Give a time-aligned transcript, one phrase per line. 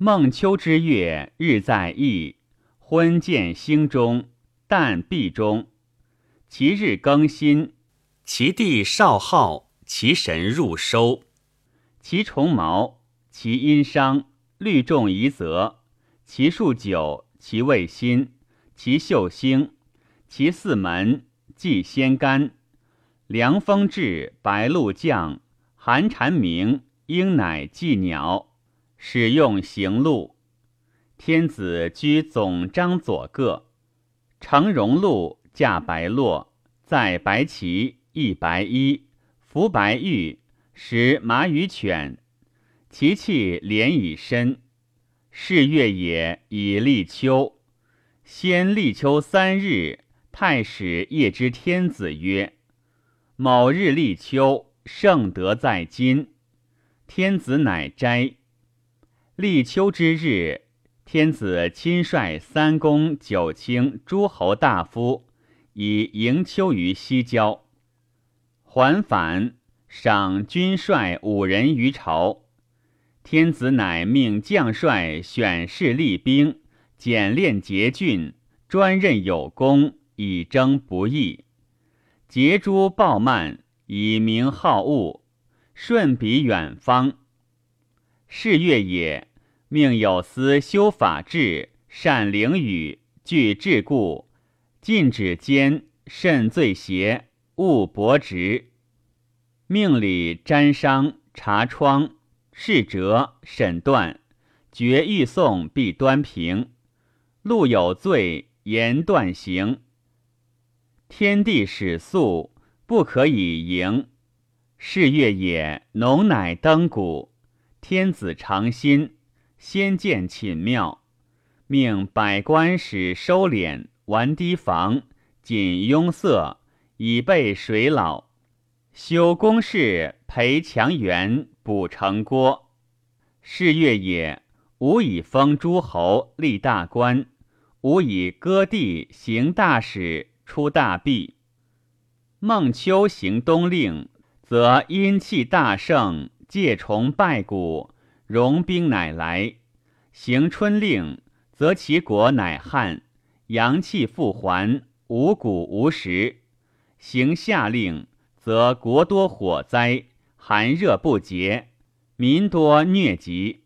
[0.00, 2.36] 孟秋之月，日在翼，
[2.78, 4.28] 昏见星中，
[4.68, 5.66] 旦闭中。
[6.48, 7.72] 其日更新，
[8.24, 11.24] 其地少昊，其神入收，
[12.00, 13.00] 其虫毛，
[13.32, 14.26] 其阴伤，
[14.58, 15.78] 律众夷则，
[16.24, 18.28] 其数九，其味辛，
[18.76, 19.72] 其秀星，
[20.28, 21.26] 其四门，
[21.56, 22.52] 祭先干。
[23.26, 25.40] 凉风至，白露降，
[25.74, 28.47] 寒蝉鸣，鹰乃祭鸟，
[28.98, 30.36] 使用行路。
[31.16, 33.66] 天子居总章左各，
[34.40, 36.52] 乘荣禄，驾白骆，
[36.84, 39.06] 载白旗，翼白衣，
[39.40, 40.40] 服白玉，
[40.74, 42.18] 食马与犬。
[42.90, 44.60] 其气连以身。
[45.30, 47.58] 是月也，以立秋。
[48.24, 50.00] 先立秋三日，
[50.32, 52.54] 太史夜之天子曰。
[53.36, 56.32] 某日立秋，圣德在今。
[57.06, 58.37] 天子乃斋。
[59.38, 60.62] 立秋之日，
[61.04, 65.28] 天子亲率三公九卿诸侯大夫，
[65.74, 67.64] 以迎秋于西郊。
[68.64, 69.54] 还返，
[69.86, 72.46] 赏军帅五人于朝。
[73.22, 76.58] 天子乃命将帅选士立兵，
[76.96, 78.34] 简练节郡，
[78.68, 81.44] 专任有功，以征不义。
[82.26, 85.22] 节诸暴慢，以明好恶，
[85.74, 87.18] 顺彼远方。
[88.28, 89.26] 是月也，
[89.68, 94.28] 命有司修法制，善灵语，具治故，
[94.82, 98.70] 禁止奸，慎罪邪，勿薄直。
[99.66, 102.10] 命里沾伤，查疮，
[102.52, 104.20] 是折，审断，
[104.70, 106.70] 决欲讼，必端平。
[107.42, 109.80] 路有罪，言断行。
[111.08, 112.52] 天地始肃，
[112.84, 114.06] 不可以盈。
[114.76, 117.32] 是月也，农乃登谷。
[117.80, 119.16] 天子尝心，
[119.58, 121.02] 先见寝庙，
[121.66, 125.02] 命百官使收敛，玩堤防，
[125.42, 126.58] 谨拥塞，
[126.96, 128.24] 以备水老。
[128.92, 132.70] 修宫室，培墙垣，补城郭。
[133.40, 134.42] 是月也，
[134.78, 137.26] 吾以封诸侯，立大官；
[137.82, 140.28] 吾以割地，行大使。
[140.48, 141.36] 出大弊。
[142.38, 144.08] 孟秋行东令，
[144.42, 147.90] 则阴气大盛，借虫败谷，
[148.26, 149.56] 戎兵乃来；
[150.12, 151.20] 行春令，
[151.52, 153.02] 则其国乃旱，
[153.48, 156.38] 阳气复还，五谷无食；
[156.98, 158.06] 行夏令，
[158.36, 160.06] 则国多火灾，
[160.36, 161.68] 寒热不节，
[162.16, 163.64] 民多疟疾。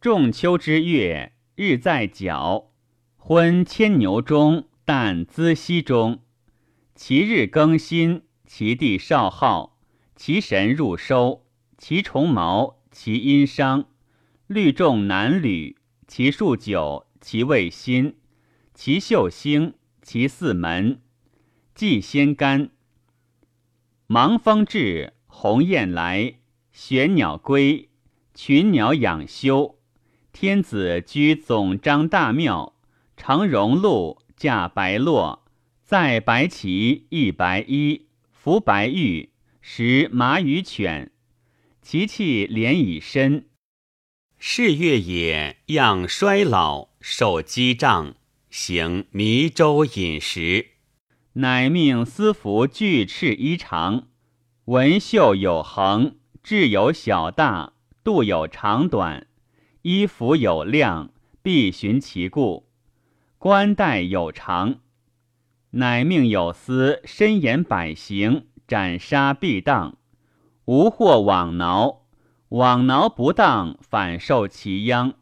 [0.00, 2.70] 仲秋之月，日在角，
[3.16, 4.68] 昏牵牛中。
[4.84, 6.22] 旦资西中，
[6.96, 9.78] 其日更新，其地少昊，
[10.24, 11.42] 其神入收，
[11.78, 13.86] 其虫毛，其阴伤，
[14.46, 18.14] 律众难履，其数九，其位新，
[18.72, 21.00] 其秀星，其四门，
[21.74, 22.70] 祭先干。
[24.06, 26.34] 芒风至，鸿雁来，
[26.70, 27.88] 玄鸟归，
[28.32, 29.76] 群鸟养休。
[30.32, 32.76] 天子居总章大庙，
[33.16, 34.22] 乘荣禄。
[34.36, 35.42] 驾白骆，
[35.82, 39.31] 载白旗，一白衣，服白玉，
[39.64, 41.12] 食马与犬。
[41.80, 43.46] 其气连以身。
[44.36, 48.16] 是月也，样衰老，受积胀，
[48.50, 50.70] 行迷周饮食。
[51.34, 54.08] 乃命司服巨赤衣长，
[54.64, 59.28] 纹绣有横，质有小大，度有长短，
[59.82, 62.68] 衣服有量，必循其故。
[63.38, 64.80] 冠带有长，
[65.70, 69.98] 乃命有司深言百行，斩杀必当，
[70.64, 72.06] 无或枉挠。
[72.48, 75.12] 枉挠不当，反受其殃。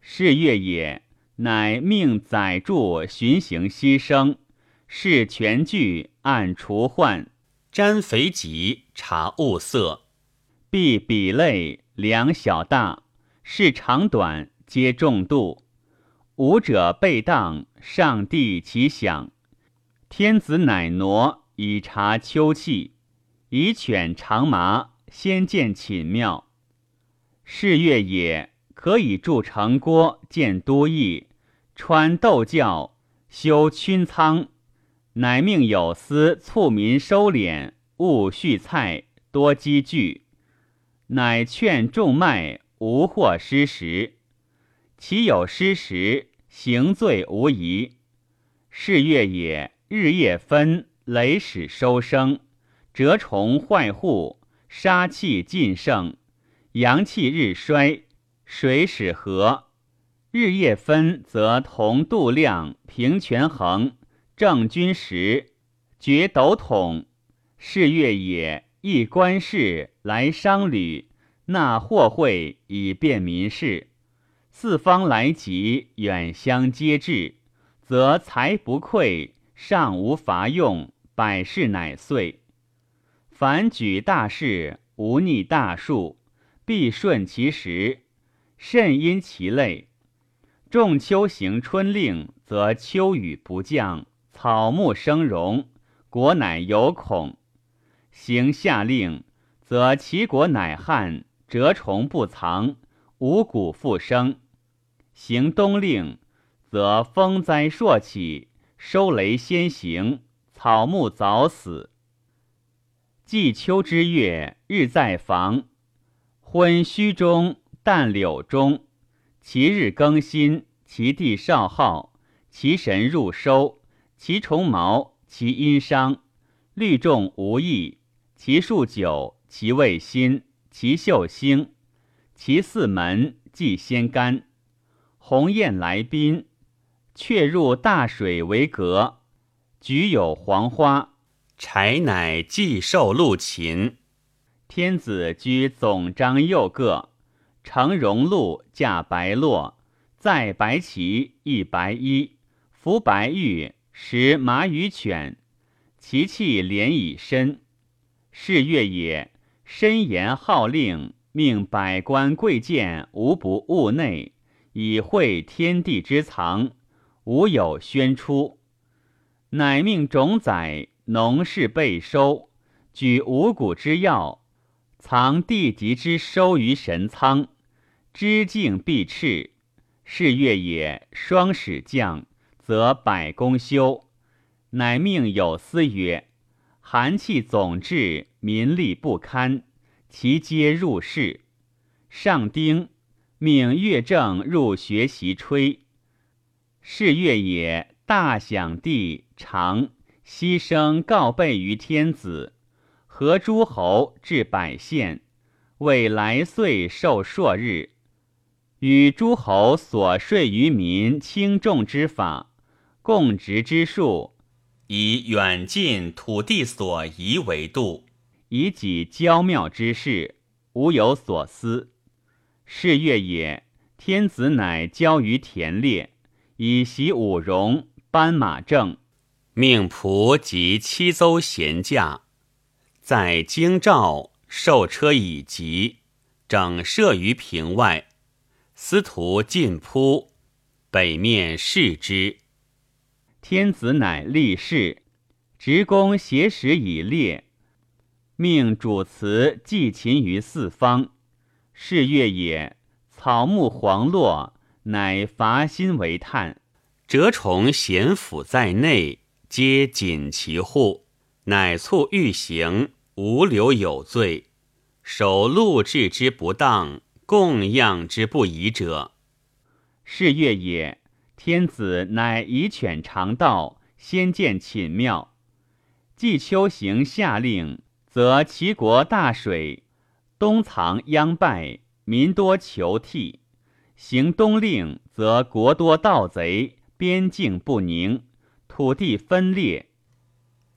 [0.00, 1.02] 是月也，
[1.36, 4.38] 乃命载助巡行牺牲，
[4.88, 7.30] 视全具，按除患，
[7.70, 10.00] 沾肥己，察物色，
[10.68, 13.04] 必比类量小大，
[13.44, 15.62] 视长短，皆重度。
[16.34, 19.30] 武者被当，上帝其享。
[20.08, 22.94] 天子乃挪以察秋气，
[23.50, 26.48] 以犬长麻，先见寝庙。
[27.44, 31.26] 是月也，可以筑城郭，建都邑，
[31.76, 32.96] 穿斗教，
[33.28, 34.48] 修勋仓。
[35.12, 40.22] 乃命有司促民收敛，勿蓄菜，多积聚。
[41.08, 44.14] 乃劝众卖，无或失时。
[44.96, 46.30] 其有失时。
[46.48, 47.98] 行罪无疑，
[48.70, 49.72] 是月也。
[49.88, 52.40] 日夜分，雷始收生，
[52.92, 54.38] 蛰虫坏户，
[54.68, 56.14] 杀气尽盛，
[56.72, 58.02] 阳气日衰，
[58.44, 59.68] 水始和。
[60.30, 63.92] 日夜分，则同度量，平权衡，
[64.36, 65.54] 正君时，
[65.98, 67.06] 决斗统。
[67.56, 71.08] 是月也，亦官事来商旅，
[71.46, 73.88] 纳货会以便民事。
[74.50, 77.36] 四方来集，远相接至，
[77.80, 79.30] 则财不匮，
[79.62, 82.40] 上无伐用，百事乃遂。
[83.30, 86.18] 凡举大事，无逆大数，
[86.64, 88.04] 必顺其时，
[88.56, 89.90] 甚因其类。
[90.70, 95.68] 仲秋行春令，则秋雨不降，草木生荣，
[96.08, 97.34] 国乃有恐；
[98.10, 99.22] 行夏令，
[99.60, 102.76] 则其国乃旱，蛰虫不藏，
[103.18, 104.36] 五谷复生；
[105.12, 106.16] 行冬令，
[106.64, 108.48] 则风灾朔起，
[108.82, 110.20] 收雷先行，
[110.54, 111.90] 草木早死。
[113.26, 115.64] 季秋之月，日在房，
[116.40, 118.86] 昏虚中，旦柳中。
[119.42, 122.14] 其日更新，其地少昊，
[122.48, 123.82] 其神入收，
[124.16, 126.22] 其虫毛，其阴伤，
[126.72, 127.98] 律众无益，
[128.34, 131.74] 其数久，其味辛，其秀星，
[132.34, 134.48] 其四门，即先干。
[135.18, 136.46] 鸿雁来宾，
[137.22, 139.18] 却入大水为阁，
[139.78, 141.10] 菊有黄花，
[141.58, 143.98] 柴乃祭受禄禽。
[144.68, 147.10] 天子居总章右各。
[147.62, 149.76] 乘荣禄，驾白骆，
[150.16, 152.36] 载白旗，一白衣，
[152.72, 155.36] 服白玉，食马与犬，
[155.98, 157.60] 其气连以身。
[158.32, 159.30] 是月也，
[159.66, 164.32] 深言号令，命百官贵贱无不务内，
[164.72, 166.70] 以会天地之藏，
[167.30, 168.58] 无有宣出。
[169.50, 172.50] 乃命种宰，农事备收，
[172.92, 174.42] 举五谷之要。
[174.98, 177.46] 藏地级之收于神仓，
[178.12, 179.52] 知敬必赤。
[180.04, 182.26] 是月也，双始降，
[182.58, 184.08] 则百工休。
[184.70, 186.26] 乃命有司曰
[186.82, 189.62] ：“寒气总至，民力不堪，
[190.08, 191.42] 其皆入室。”
[192.10, 192.88] 上丁，
[193.38, 195.78] 命乐正入学习吹。
[196.80, 199.90] 是月也，大享地长，
[200.26, 202.54] 牺牲告备于天子。
[203.06, 205.20] 合诸侯至百县，
[205.78, 207.90] 为来岁受朔日，
[208.78, 212.52] 与诸侯所税于民轻重之法，
[213.02, 214.32] 共执之数，
[214.86, 218.06] 以远近土地所宜为度，
[218.48, 220.36] 以己交妙之事，
[220.72, 221.92] 无有所思。
[222.64, 223.64] 是月也，
[223.98, 226.09] 天子乃交于田猎，
[226.62, 228.98] 以习五戎，班马正，
[229.54, 232.24] 命仆及七邹贤驾。
[233.00, 236.00] 在京兆受车以疾，
[236.46, 238.08] 整设于平外。
[238.74, 240.32] 司徒进扑，
[240.90, 242.40] 北面视之。
[243.40, 245.00] 天子乃立誓，
[245.58, 247.44] 执公挟使以列，
[248.36, 251.12] 命主祠祭秦于四方。
[251.72, 252.76] 是月也，
[253.08, 254.52] 草木黄落，
[254.84, 256.60] 乃伐薪为炭。
[257.06, 261.06] 蛰虫咸腐在内，皆谨其户，
[261.44, 262.90] 乃促欲行。
[263.16, 264.46] 无留有罪，
[265.02, 269.12] 守禄制之不当，供养之不宜者。
[270.04, 271.02] 是月也，
[271.36, 275.34] 天子乃以犬尝道，先见寝庙。
[276.16, 279.82] 季秋行下令，则齐国大水，
[280.38, 283.40] 东藏殃败，民多求替；
[284.02, 288.22] 行冬令，则国多盗贼，边境不宁，
[288.66, 289.90] 土地分裂。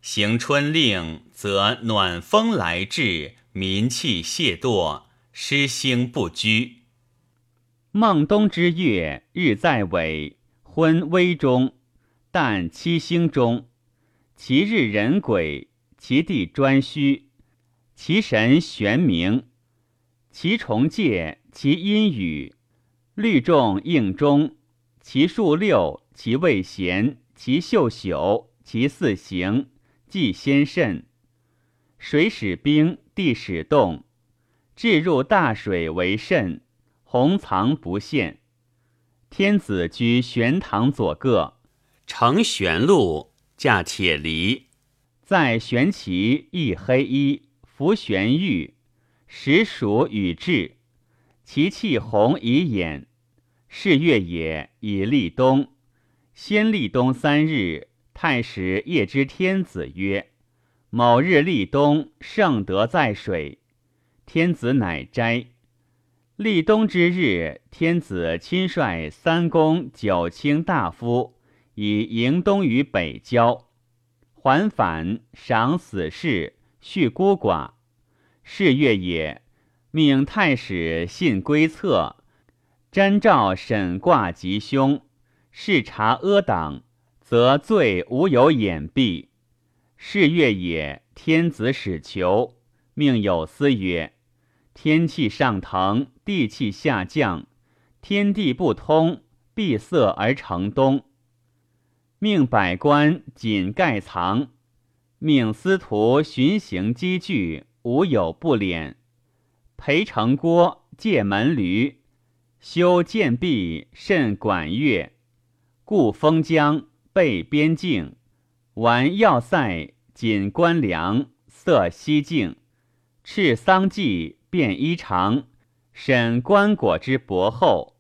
[0.02, 6.80] 行春令，则暖风来至，民气懈惰，失兴不居。
[7.92, 11.76] 孟冬之月，日在尾，昏微中，
[12.30, 13.70] 旦七星中。
[14.36, 17.30] 其日人鬼，其地专虚，
[17.96, 19.44] 其神玄冥，
[20.30, 22.54] 其虫介，其阴雨，
[23.16, 24.56] 律众应中，
[25.00, 29.70] 其数六，其位咸，其秀朽，其四行。
[30.10, 31.06] 既先甚，
[31.98, 34.04] 水使冰，地使冻，
[34.76, 36.62] 置入大水为甚，
[37.04, 38.40] 洪藏不现。
[39.32, 41.60] 天子居玄堂左各，
[42.06, 44.68] 乘玄鹿，驾铁犁，
[45.24, 48.76] 在玄旗，一黑衣，服玄玉，
[49.26, 50.78] 实属与至，
[51.44, 53.08] 其气红以掩。
[53.68, 55.70] 是月也，以立冬。
[56.34, 57.90] 先立冬三日。
[58.14, 60.30] 太史夜之天子曰
[60.92, 63.60] ：“某日立冬，圣德在水。”
[64.26, 65.48] 天子乃斋。
[66.36, 71.36] 立冬之日，天子亲率三公九卿大夫
[71.76, 73.70] 以迎冬于北郊，
[74.34, 77.74] 还返赏死士，恤孤寡。
[78.44, 79.43] 是月也，
[79.96, 82.16] 命太史信归策，
[82.92, 85.00] 瞻照审卦吉凶，
[85.52, 86.82] 视察阿党，
[87.22, 89.28] 则罪无有掩蔽。
[89.96, 92.56] 是月也，天子始求，
[92.96, 94.14] 命有司曰。
[94.74, 97.46] 天气上腾，地气下降，
[98.02, 99.22] 天地不通，
[99.54, 101.06] 闭塞而成冬。
[102.18, 104.48] 命百官紧盖藏，
[105.20, 108.96] 命司徒巡行积聚，无有不敛。
[109.78, 111.96] 裴成郭借门闾，
[112.60, 115.12] 修建壁，慎管乐，
[115.84, 118.16] 固封疆，备边境，
[118.76, 122.56] 玩要塞，谨官粮，塞西境，
[123.26, 124.38] 敕丧祭。
[124.54, 125.46] 变衣裳，
[125.92, 127.96] 审棺椁之薄厚，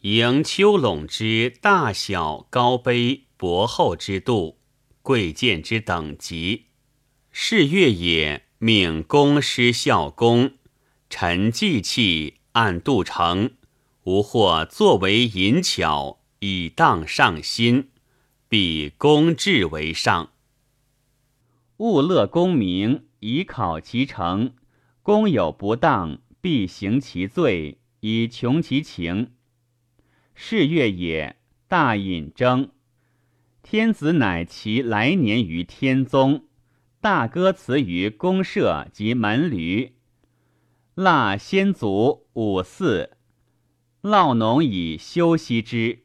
[0.00, 4.56] 迎秋垄之大小高卑薄厚之度，
[5.02, 6.68] 贵贱之等级。
[7.30, 10.52] 是月也，命公师孝公，
[11.12, 13.50] 陈祭器，按度成，
[14.04, 17.90] 无或作为淫巧，以荡上心，
[18.48, 20.30] 必公治为上。
[21.78, 24.54] 勿乐功名，以考其成。
[25.02, 29.32] 公有不当，必行其罪，以穷其情。
[30.36, 31.36] 是月也，
[31.66, 32.70] 大隐征。
[33.64, 36.44] 天子乃其来年于天宗，
[37.00, 39.90] 大歌辞于公社及门闾。
[41.02, 43.12] 腊先祖五祀，
[44.02, 46.00] 酪农以休息之。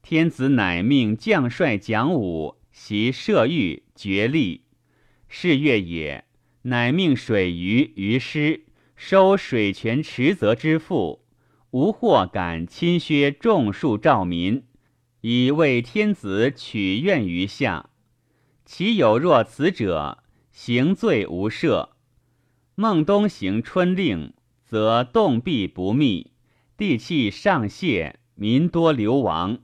[0.00, 4.64] 天子乃命将帅讲武，习射御决力。
[5.28, 6.24] 是月也。
[6.62, 8.64] 乃命水鱼于师
[8.96, 11.26] 收水泉池泽之赋，
[11.72, 14.64] 无或敢侵削种树兆民，
[15.20, 17.90] 以为天子取怨于下。
[18.64, 21.90] 其有若此者，行罪无赦。
[22.74, 24.32] 孟冬行春令，
[24.64, 26.32] 则冻壁不密，
[26.78, 29.58] 地气上泄，民多流亡；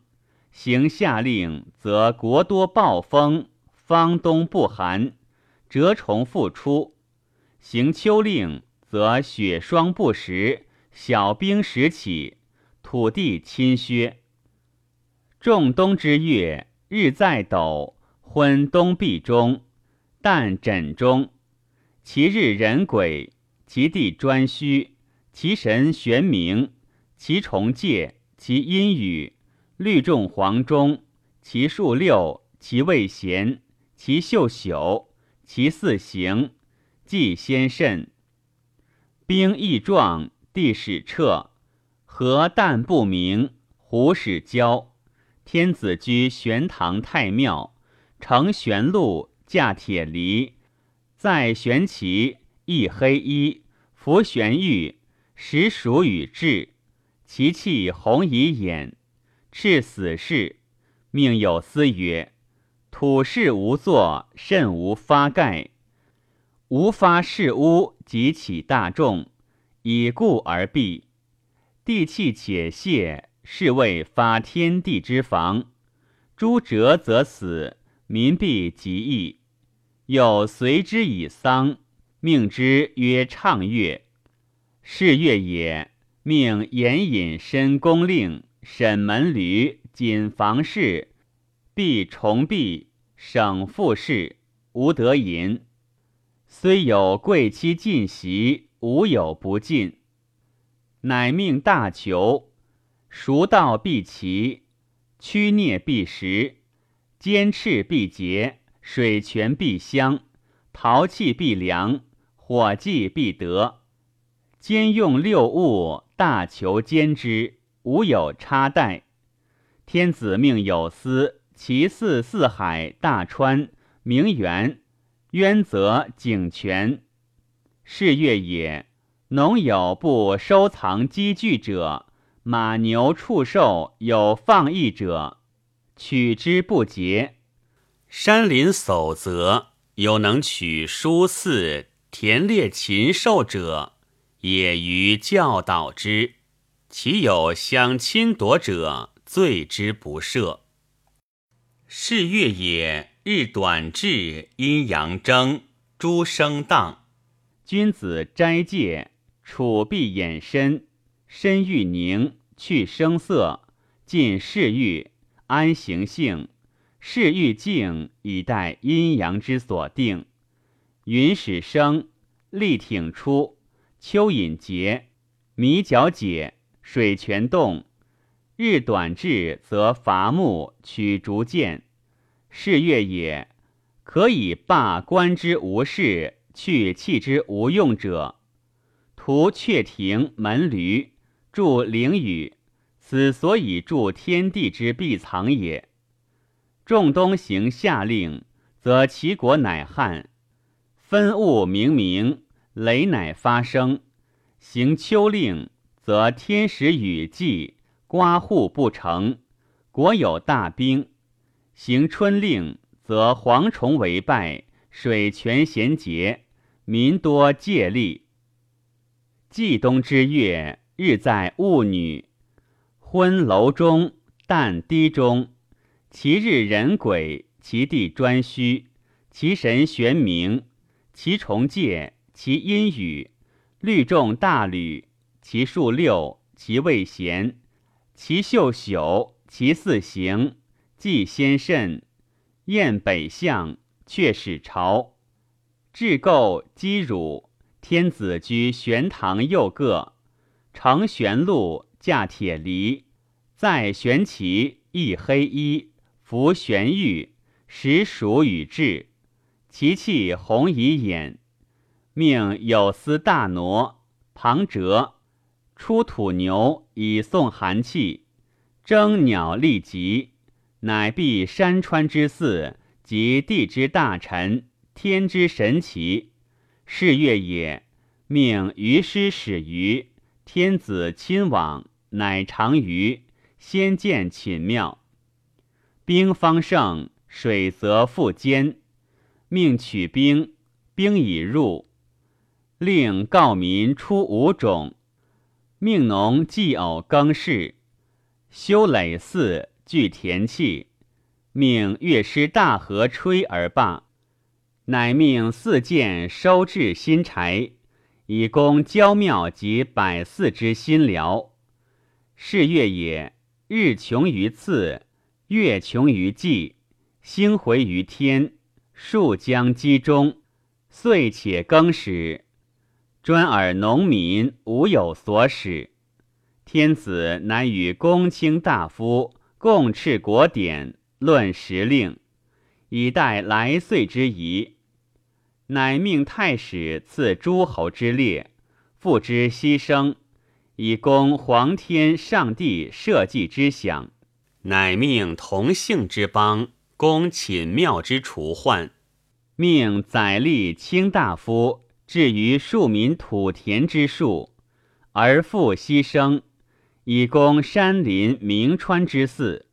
[0.53, 5.15] 行夏令，则国多暴风，方冬不寒。
[5.71, 6.97] 蛰虫复出，
[7.61, 12.37] 行秋令则雪霜不时，小冰时起，
[12.83, 14.19] 土地侵削。
[15.41, 19.63] 仲冬之月，日在斗，昏冬壁中，
[20.23, 21.31] 旦枕中。
[22.11, 23.35] 其日人鬼，
[23.67, 24.95] 其地专虚，
[25.31, 26.71] 其神玄冥，
[27.19, 29.35] 其虫介，其阴雨，
[29.77, 31.03] 绿众黄中，
[31.43, 33.61] 其数六，其位咸，
[33.95, 35.09] 其秀朽。
[35.45, 36.53] 其四行，
[37.05, 38.11] 既先甚。
[39.27, 41.51] 兵易壮，地始彻，
[42.07, 44.95] 河淡不明，湖始焦。
[45.45, 47.75] 天子居玄堂太庙，
[48.19, 50.55] 乘玄鹿，驾铁犁，
[51.19, 55.01] 在玄旗，一黑衣，服玄玉，
[55.35, 56.75] 实属与至。
[57.27, 58.95] 其气红以眼，
[59.51, 60.61] 赤死士，
[61.11, 62.33] 命有司曰。
[62.93, 65.71] 土事无作，甚无发盖。
[66.69, 69.29] 无发事屋，即起大众，
[69.83, 71.09] 以故而避。
[71.85, 75.65] 地气且泄，是谓发天地之防。
[76.37, 79.38] 诸折则死，民必极易。
[80.09, 81.77] 有随之以丧，
[82.21, 84.07] 命之曰畅乐。
[84.81, 85.91] 是乐也，
[86.23, 91.09] 命严引申公令，审门闾，谨房事，
[91.75, 92.89] 必重闭。
[93.17, 94.37] 省复事
[94.73, 95.61] 无得淫，
[96.47, 99.99] 虽有贵戚进席，无有不进。
[101.03, 102.51] 乃命大囚，
[103.11, 104.63] 熟道必齐，
[105.19, 106.57] 屈孽必食，
[107.19, 108.61] 坚赤必节，
[108.91, 110.21] 水泉必香，
[110.73, 112.01] 陶器必良，
[112.37, 113.83] 火祭必得。
[114.61, 119.03] 兼用六物，大求兼之，无有差待。
[119.85, 121.43] 天子命有司。
[121.55, 123.69] 其四四海大川
[124.05, 124.81] 名园
[125.33, 127.03] 渊泽井泉
[127.85, 128.87] 是月也。
[129.29, 132.07] 农有不收藏积聚者，
[132.43, 135.37] 马牛畜兽有放逸者，
[135.95, 137.35] 取之不竭。
[138.09, 143.93] 山林叟则有能取书肆田猎禽兽者，
[144.41, 146.37] 也于教导之。
[146.89, 150.61] 其有相侵夺者，罪之不赦。
[151.87, 155.63] 是月也，日短至，阴阳争，
[155.99, 157.05] 诸生荡。
[157.67, 159.11] 君子斋戒，
[159.45, 160.87] 处必掩身，
[161.27, 163.61] 身欲宁，去声色，
[164.07, 165.11] 尽视欲，
[165.47, 166.49] 安行性，
[167.11, 170.27] 是欲静，以待阴阳之所定。
[171.07, 172.07] 云始生，
[172.51, 173.57] 力挺出，
[173.99, 175.07] 蚯蚓结，
[175.55, 177.87] 米角解，水泉动。
[178.57, 181.85] 日短至，则伐木，取竹剑。
[182.51, 183.49] 是月也，
[184.05, 188.35] 可以罢官之无事，去弃之无用者。
[189.17, 191.09] 图阙庭门闾，
[191.53, 192.53] 筑陵宇，
[192.99, 195.88] 此所以助天地之必藏也。
[196.89, 198.45] 仲冬行夏令，
[198.81, 200.31] 则其国乃旱。
[200.97, 203.99] 分物明明，雷乃发生；
[204.59, 205.69] 行秋令，
[206.01, 207.75] 则天时雨季，
[208.07, 209.37] 刮户不成，
[209.91, 211.09] 国有大兵；
[211.75, 216.47] 行春令，则蝗虫为败，水泉咸竭，
[216.87, 218.25] 民多戒利。
[219.51, 222.31] 季冬之月，日在戊女，
[222.99, 224.13] 昏楼中，
[224.47, 225.51] 旦低中，
[226.11, 228.87] 其日人鬼，其地专虚，
[229.31, 230.63] 其神玄冥。
[231.13, 233.31] 其虫介，其阴雨，
[233.81, 235.09] 律众大吕，
[235.43, 237.57] 其数六，其位咸，
[238.15, 240.57] 其秀朽，其四行，
[240.97, 242.03] 既先甚，
[242.67, 245.17] 燕北向，却始朝，
[245.93, 247.51] 至构积汝，
[247.81, 250.15] 天子居玄堂右各，
[250.73, 253.05] 乘玄鹿，驾铁犁，
[253.57, 255.88] 在玄旗，一黑衣，
[256.29, 257.33] 服玄玉，
[257.67, 259.07] 实属与志。
[259.71, 261.39] 其气红以眼，
[262.13, 264.05] 命有司大挪
[264.35, 265.15] 庞哲
[265.75, 268.27] 出土牛以送寒气，
[268.85, 270.33] 征鸟立吉，
[270.81, 276.33] 乃避山川之祀及地之大臣，天之神奇。
[276.85, 277.85] 是月也，
[278.27, 280.11] 命于师始于
[280.45, 283.23] 天子亲往，乃长于
[283.59, 285.03] 先见寝庙，
[286.09, 288.79] 兵方盛，水则复坚。
[289.51, 290.55] 命取兵，
[290.95, 291.87] 兵已入，
[292.79, 294.95] 令告民出五种。
[295.79, 297.75] 命农祭偶耕事，
[298.49, 300.87] 修垒寺，聚田契。
[301.53, 304.05] 命乐师大河吹而罢。
[304.87, 307.73] 乃命四建收治新柴，
[308.25, 311.53] 以供郊庙及百寺之新寮。
[312.35, 313.35] 是月也，
[313.67, 315.03] 日穷于次，
[315.49, 316.77] 月穷于季，
[317.23, 318.53] 星回于天。
[318.93, 320.43] 数将积中，
[320.91, 322.45] 遂且更始，
[323.23, 325.93] 专尔农民无有所使。
[326.67, 332.19] 天子乃与公卿大夫共敕国典，论时令，
[332.91, 334.77] 以待来岁之宜。
[335.69, 338.51] 乃命太史赐诸侯之列，
[338.99, 340.17] 付之牺牲，
[340.77, 344.11] 以供皇天上帝社稷之享。
[344.69, 346.69] 乃命同姓之邦。
[346.97, 348.91] 攻寝庙之除患，
[349.55, 354.51] 命宰吏卿大夫至于庶民土田之术，
[355.13, 356.43] 而复牺牲，
[357.05, 359.67] 以供山林名川之祀。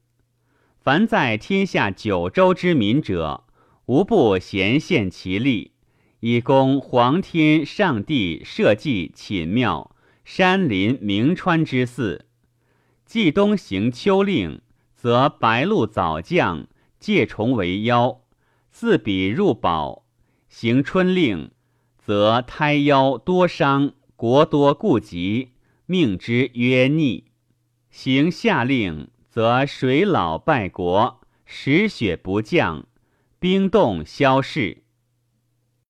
[0.79, 3.45] 凡在天下九州之民者，
[3.87, 5.71] 无不贤献其力，
[6.19, 12.27] 以供皇天上帝社稷寝庙、山林名川之祀。
[13.03, 14.61] 季冬行秋令，
[15.05, 16.65] 则白露早降。
[16.99, 18.21] 借虫为妖，
[18.71, 20.01] 自彼入宝；
[20.49, 21.51] 行春令，
[21.95, 25.51] 则胎夭多伤，国多痼疾，
[25.85, 27.25] 命之曰逆；
[27.91, 32.87] 行夏令，则水老败国，时雪不降，
[33.37, 34.84] 冰冻消逝。